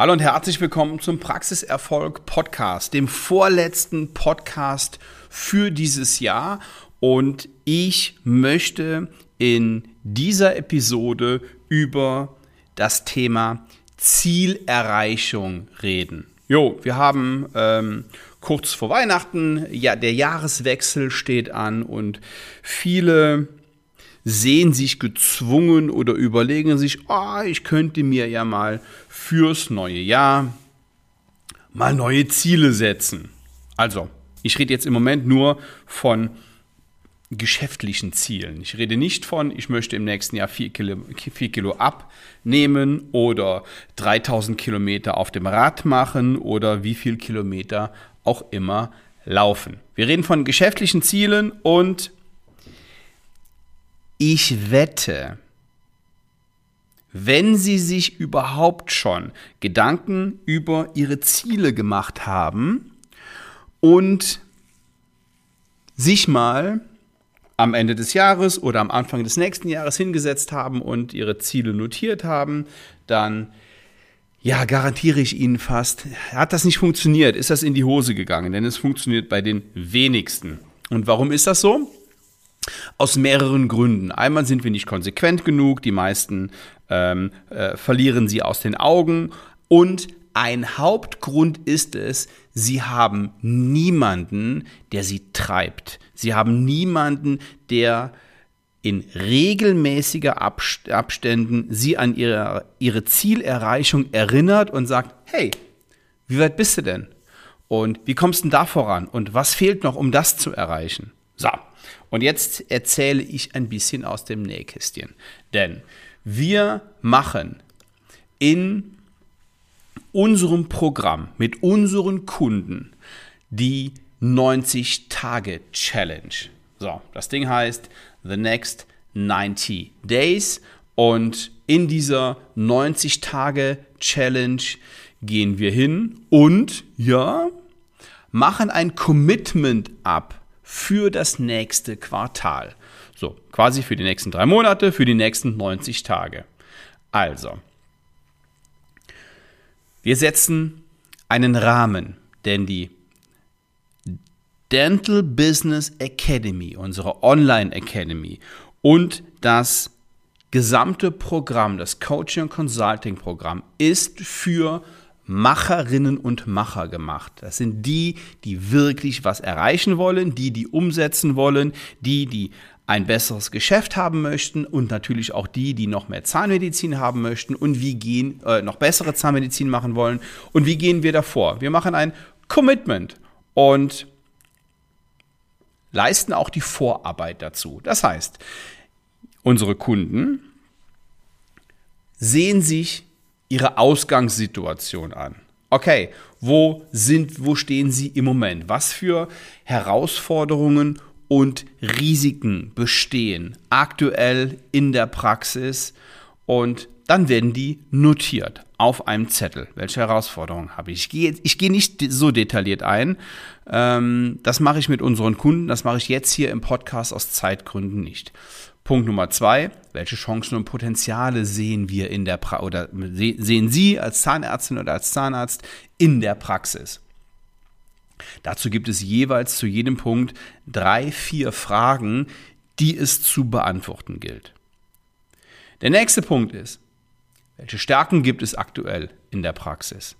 [0.00, 6.60] Hallo und herzlich willkommen zum Praxiserfolg Podcast, dem vorletzten Podcast für dieses Jahr.
[7.00, 9.08] Und ich möchte
[9.38, 12.36] in dieser Episode über
[12.76, 13.66] das Thema
[13.96, 16.28] Zielerreichung reden.
[16.46, 18.04] Jo, wir haben ähm,
[18.38, 22.20] kurz vor Weihnachten, ja, der Jahreswechsel steht an und
[22.62, 23.48] viele
[24.28, 30.52] sehen sich gezwungen oder überlegen sich, oh, ich könnte mir ja mal fürs neue Jahr
[31.72, 33.30] mal neue Ziele setzen.
[33.76, 34.08] Also,
[34.42, 36.30] ich rede jetzt im Moment nur von
[37.30, 38.60] geschäftlichen Zielen.
[38.62, 43.64] Ich rede nicht von, ich möchte im nächsten Jahr 4 Kilo, 4 Kilo abnehmen oder
[43.96, 47.92] 3000 Kilometer auf dem Rad machen oder wie viel Kilometer
[48.24, 48.92] auch immer
[49.24, 49.76] laufen.
[49.94, 52.12] Wir reden von geschäftlichen Zielen und
[54.18, 55.38] ich wette,
[57.12, 62.90] wenn Sie sich überhaupt schon Gedanken über Ihre Ziele gemacht haben
[63.80, 64.40] und
[65.96, 66.80] sich mal
[67.56, 71.72] am Ende des Jahres oder am Anfang des nächsten Jahres hingesetzt haben und Ihre Ziele
[71.72, 72.66] notiert haben,
[73.06, 73.48] dann
[74.40, 78.52] ja, garantiere ich Ihnen fast, hat das nicht funktioniert, ist das in die Hose gegangen,
[78.52, 80.60] denn es funktioniert bei den wenigsten.
[80.90, 81.92] Und warum ist das so?
[82.96, 84.12] Aus mehreren Gründen.
[84.12, 86.50] Einmal sind wir nicht konsequent genug, die meisten
[86.88, 89.30] ähm, äh, verlieren sie aus den Augen
[89.68, 95.98] und ein Hauptgrund ist es, sie haben niemanden, der sie treibt.
[96.14, 98.12] Sie haben niemanden, der
[98.82, 105.50] in regelmäßiger Abständen sie an ihre, ihre Zielerreichung erinnert und sagt, hey,
[106.28, 107.08] wie weit bist du denn?
[107.66, 109.08] Und wie kommst du denn da voran?
[109.08, 111.12] Und was fehlt noch, um das zu erreichen?
[111.38, 111.48] So,
[112.10, 115.14] und jetzt erzähle ich ein bisschen aus dem Nähkästchen.
[115.54, 115.82] Denn
[116.24, 117.62] wir machen
[118.38, 118.96] in
[120.12, 122.92] unserem Programm mit unseren Kunden
[123.50, 126.34] die 90-Tage-Challenge.
[126.80, 127.88] So, das Ding heißt
[128.24, 130.60] The Next 90 Days.
[130.96, 134.62] Und in dieser 90-Tage-Challenge
[135.22, 137.48] gehen wir hin und ja,
[138.32, 140.37] machen ein Commitment ab
[140.70, 142.74] für das nächste Quartal.
[143.16, 146.44] So, quasi für die nächsten drei Monate, für die nächsten 90 Tage.
[147.10, 147.58] Also,
[150.02, 150.84] wir setzen
[151.26, 152.90] einen Rahmen, denn die
[154.70, 158.38] Dental Business Academy, unsere Online Academy
[158.82, 159.90] und das
[160.50, 164.84] gesamte Programm, das Coaching und Consulting Programm ist für
[165.28, 167.32] Macherinnen und Macher gemacht.
[167.40, 172.50] Das sind die, die wirklich was erreichen wollen, die, die umsetzen wollen, die, die
[172.86, 177.54] ein besseres Geschäft haben möchten und natürlich auch die, die noch mehr Zahnmedizin haben möchten
[177.54, 180.20] und wie gehen, äh, noch bessere Zahnmedizin machen wollen
[180.52, 181.60] und wie gehen wir davor.
[181.60, 182.14] Wir machen ein
[182.48, 183.16] Commitment
[183.52, 184.06] und
[185.92, 187.80] leisten auch die Vorarbeit dazu.
[187.82, 188.38] Das heißt,
[189.42, 190.40] unsere Kunden
[192.16, 193.04] sehen sich
[193.48, 195.36] ihre Ausgangssituation an.
[195.70, 196.10] Okay,
[196.40, 198.68] wo sind, wo stehen Sie im Moment?
[198.68, 199.28] Was für
[199.64, 200.98] Herausforderungen
[201.28, 205.92] und Risiken bestehen aktuell in der Praxis?
[206.46, 209.68] Und dann werden die notiert auf einem Zettel.
[209.74, 211.00] Welche Herausforderungen habe ich?
[211.00, 213.18] Ich gehe, ich gehe nicht so detailliert ein.
[213.66, 215.68] Ähm, das mache ich mit unseren Kunden.
[215.68, 218.32] Das mache ich jetzt hier im Podcast aus Zeitgründen nicht.
[218.88, 224.00] Punkt Nummer zwei, welche Chancen und Potenziale sehen wir in der pra oder sehen Sie
[224.00, 225.62] als Zahnärztin oder als Zahnarzt
[225.98, 227.02] in der Praxis?
[228.42, 230.32] Dazu gibt es jeweils zu jedem Punkt
[230.66, 232.28] drei, vier Fragen,
[232.78, 234.54] die es zu beantworten gilt.
[235.82, 236.80] Der nächste Punkt ist,
[237.58, 240.16] welche Stärken gibt es aktuell in der Praxis?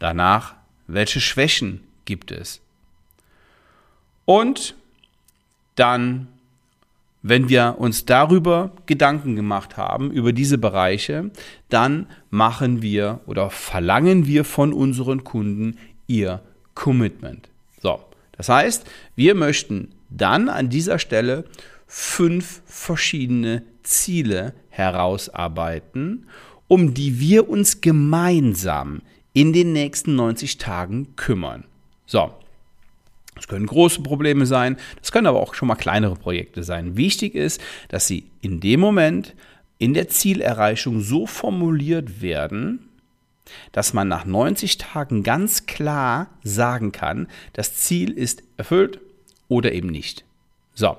[0.00, 0.56] Danach,
[0.88, 2.60] welche Schwächen gibt es?
[4.24, 4.74] Und
[5.76, 6.26] dann
[7.28, 11.30] wenn wir uns darüber Gedanken gemacht haben, über diese Bereiche,
[11.68, 16.40] dann machen wir oder verlangen wir von unseren Kunden ihr
[16.74, 17.48] Commitment.
[17.82, 17.98] So,
[18.36, 18.86] das heißt,
[19.16, 21.44] wir möchten dann an dieser Stelle
[21.88, 26.26] fünf verschiedene Ziele herausarbeiten,
[26.68, 29.02] um die wir uns gemeinsam
[29.32, 31.64] in den nächsten 90 Tagen kümmern.
[32.06, 32.32] So,
[33.36, 36.96] das können große Probleme sein, das können aber auch schon mal kleinere Projekte sein.
[36.96, 39.34] Wichtig ist, dass sie in dem Moment
[39.78, 42.88] in der Zielerreichung so formuliert werden,
[43.72, 48.98] dass man nach 90 Tagen ganz klar sagen kann, das Ziel ist erfüllt
[49.48, 50.24] oder eben nicht.
[50.74, 50.96] So,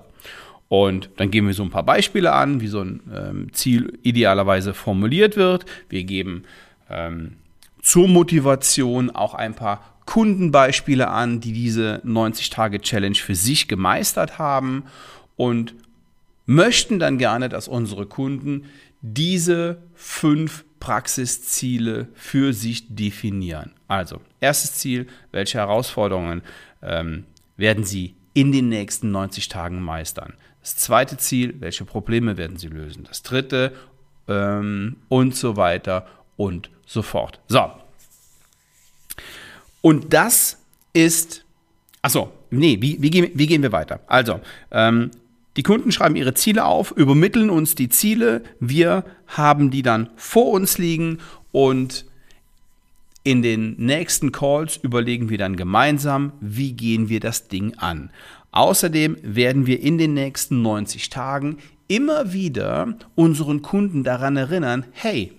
[0.70, 4.74] und dann geben wir so ein paar Beispiele an, wie so ein ähm, Ziel idealerweise
[4.74, 5.66] formuliert wird.
[5.90, 6.44] Wir geben
[6.90, 7.34] ähm,
[7.82, 14.86] zur Motivation auch ein paar Kundenbeispiele an, die diese 90-Tage-Challenge für sich gemeistert haben
[15.36, 15.76] und
[16.48, 18.64] möchten dann gerne, dass unsere Kunden
[19.02, 23.74] diese fünf Praxisziele für sich definieren.
[23.88, 26.42] Also, erstes Ziel, welche Herausforderungen
[26.82, 27.26] ähm,
[27.58, 30.34] werden Sie in den nächsten 90 Tagen meistern?
[30.62, 33.04] Das zweite Ziel, welche Probleme werden Sie lösen?
[33.04, 33.74] Das dritte
[34.30, 36.08] ähm, und so weiter
[36.38, 37.42] und so fort.
[37.48, 37.72] So.
[39.82, 40.58] Und das
[40.94, 41.46] ist,
[42.02, 44.00] achso, nee, wie, wie, gehen, wie gehen wir weiter?
[44.08, 44.40] Also,
[44.72, 45.12] ähm,
[45.56, 50.52] die Kunden schreiben ihre Ziele auf, übermitteln uns die Ziele, wir haben die dann vor
[50.52, 51.18] uns liegen
[51.52, 52.06] und
[53.24, 58.12] in den nächsten Calls überlegen wir dann gemeinsam, wie gehen wir das Ding an.
[58.52, 61.58] Außerdem werden wir in den nächsten 90 Tagen
[61.88, 65.34] immer wieder unseren Kunden daran erinnern, hey,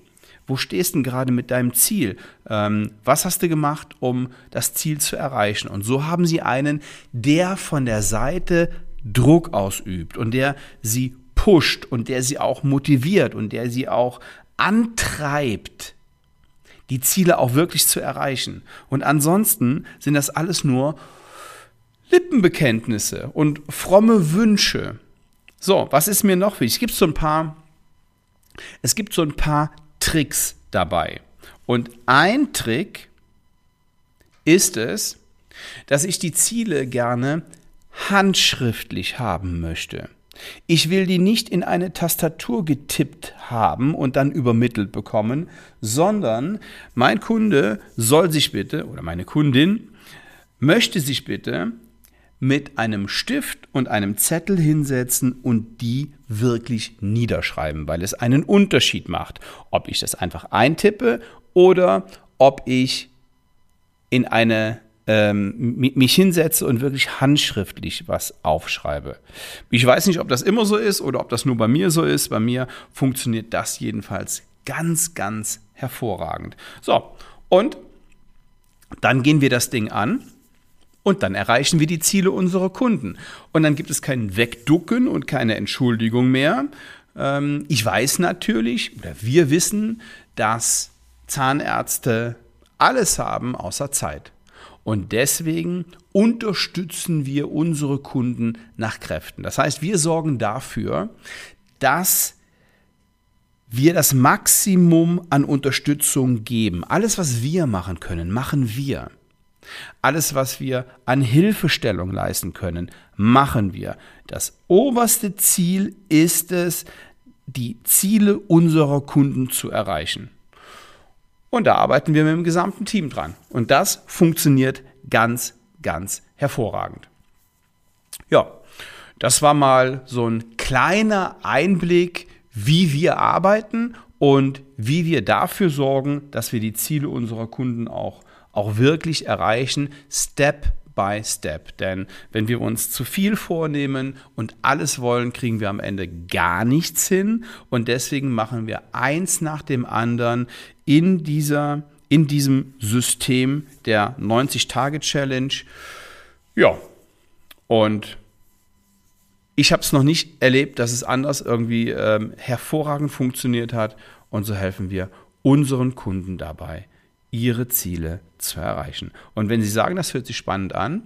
[0.48, 2.16] wo stehst du denn gerade mit deinem Ziel?
[2.48, 5.68] Ähm, was hast du gemacht, um das Ziel zu erreichen?
[5.68, 8.70] Und so haben sie einen, der von der Seite
[9.04, 14.20] Druck ausübt und der sie pusht und der sie auch motiviert und der sie auch
[14.56, 15.94] antreibt,
[16.90, 18.62] die Ziele auch wirklich zu erreichen.
[18.88, 20.98] Und ansonsten sind das alles nur
[22.10, 24.98] Lippenbekenntnisse und fromme Wünsche.
[25.60, 26.76] So, was ist mir noch wichtig?
[26.76, 27.56] Es gibt so ein paar,
[28.80, 29.70] es gibt so ein paar
[30.08, 31.20] Tricks dabei.
[31.66, 33.10] Und ein Trick
[34.46, 35.18] ist es,
[35.84, 37.42] dass ich die Ziele gerne
[38.08, 40.08] handschriftlich haben möchte.
[40.66, 45.50] Ich will die nicht in eine Tastatur getippt haben und dann übermittelt bekommen,
[45.82, 46.58] sondern
[46.94, 49.90] mein Kunde soll sich bitte, oder meine Kundin,
[50.58, 51.72] möchte sich bitte
[52.40, 59.08] mit einem Stift und einem Zettel hinsetzen und die wirklich niederschreiben, weil es einen Unterschied
[59.08, 59.40] macht,
[59.70, 61.20] ob ich das einfach eintippe
[61.54, 62.06] oder
[62.38, 63.10] ob ich
[64.10, 69.16] in eine ähm, mich hinsetze und wirklich handschriftlich was aufschreibe.
[69.70, 72.04] Ich weiß nicht, ob das immer so ist oder ob das nur bei mir so
[72.04, 72.28] ist.
[72.28, 76.58] Bei mir funktioniert das jedenfalls ganz, ganz hervorragend.
[76.82, 77.16] So,
[77.48, 77.78] und
[79.00, 80.22] dann gehen wir das Ding an
[81.08, 83.16] und dann erreichen wir die Ziele unserer Kunden.
[83.52, 86.66] Und dann gibt es kein Wegducken und keine Entschuldigung mehr.
[87.16, 90.02] Ähm, ich weiß natürlich, oder wir wissen,
[90.36, 90.90] dass
[91.26, 92.36] Zahnärzte
[92.76, 94.32] alles haben außer Zeit.
[94.84, 99.42] Und deswegen unterstützen wir unsere Kunden nach Kräften.
[99.42, 101.08] Das heißt, wir sorgen dafür,
[101.78, 102.34] dass
[103.70, 106.84] wir das Maximum an Unterstützung geben.
[106.84, 109.10] Alles, was wir machen können, machen wir.
[110.02, 113.96] Alles, was wir an Hilfestellung leisten können, machen wir.
[114.26, 116.84] Das oberste Ziel ist es,
[117.46, 120.30] die Ziele unserer Kunden zu erreichen.
[121.50, 123.34] Und da arbeiten wir mit dem gesamten Team dran.
[123.48, 127.08] Und das funktioniert ganz, ganz hervorragend.
[128.30, 128.50] Ja,
[129.18, 136.30] das war mal so ein kleiner Einblick, wie wir arbeiten und wie wir dafür sorgen,
[136.30, 138.22] dass wir die Ziele unserer Kunden auch,
[138.58, 141.78] auch wirklich erreichen, Step by Step.
[141.78, 146.64] Denn wenn wir uns zu viel vornehmen und alles wollen, kriegen wir am Ende gar
[146.64, 147.44] nichts hin.
[147.70, 150.48] Und deswegen machen wir eins nach dem anderen
[150.84, 155.52] in dieser in diesem System der 90-Tage-Challenge.
[156.56, 156.78] Ja,
[157.66, 158.16] und
[159.56, 163.96] ich habe es noch nicht erlebt, dass es anders irgendwie ähm, hervorragend funktioniert hat.
[164.30, 165.10] Und so helfen wir
[165.42, 166.86] unseren Kunden dabei,
[167.30, 169.12] ihre Ziele zu erreichen.
[169.34, 171.02] Und wenn Sie sagen, das hört sich spannend an,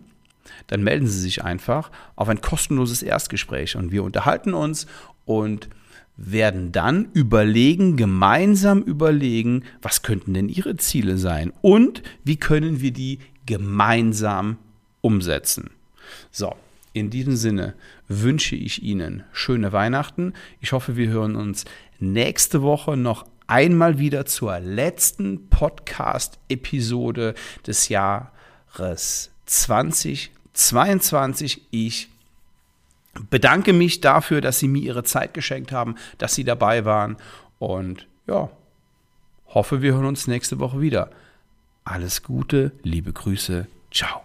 [0.66, 4.86] dann melden Sie sich einfach auf ein kostenloses Erstgespräch und wir unterhalten uns
[5.24, 5.68] und
[6.16, 12.92] werden dann überlegen, gemeinsam überlegen, was könnten denn ihre Ziele sein und wie können wir
[12.92, 14.58] die gemeinsam
[15.00, 15.70] umsetzen.
[16.30, 16.54] So,
[16.92, 17.74] in diesem Sinne
[18.08, 20.34] wünsche ich Ihnen schöne Weihnachten.
[20.60, 21.64] Ich hoffe, wir hören uns
[21.98, 27.34] nächste Woche noch einmal wieder zur letzten Podcast-Episode
[27.66, 31.62] des Jahres 2022.
[31.70, 32.10] Ich
[33.30, 37.16] bedanke mich dafür, dass Sie mir Ihre Zeit geschenkt haben, dass Sie dabei waren
[37.58, 38.50] und ja,
[39.48, 41.10] hoffe, wir hören uns nächste Woche wieder.
[41.84, 44.22] Alles Gute, liebe Grüße, ciao.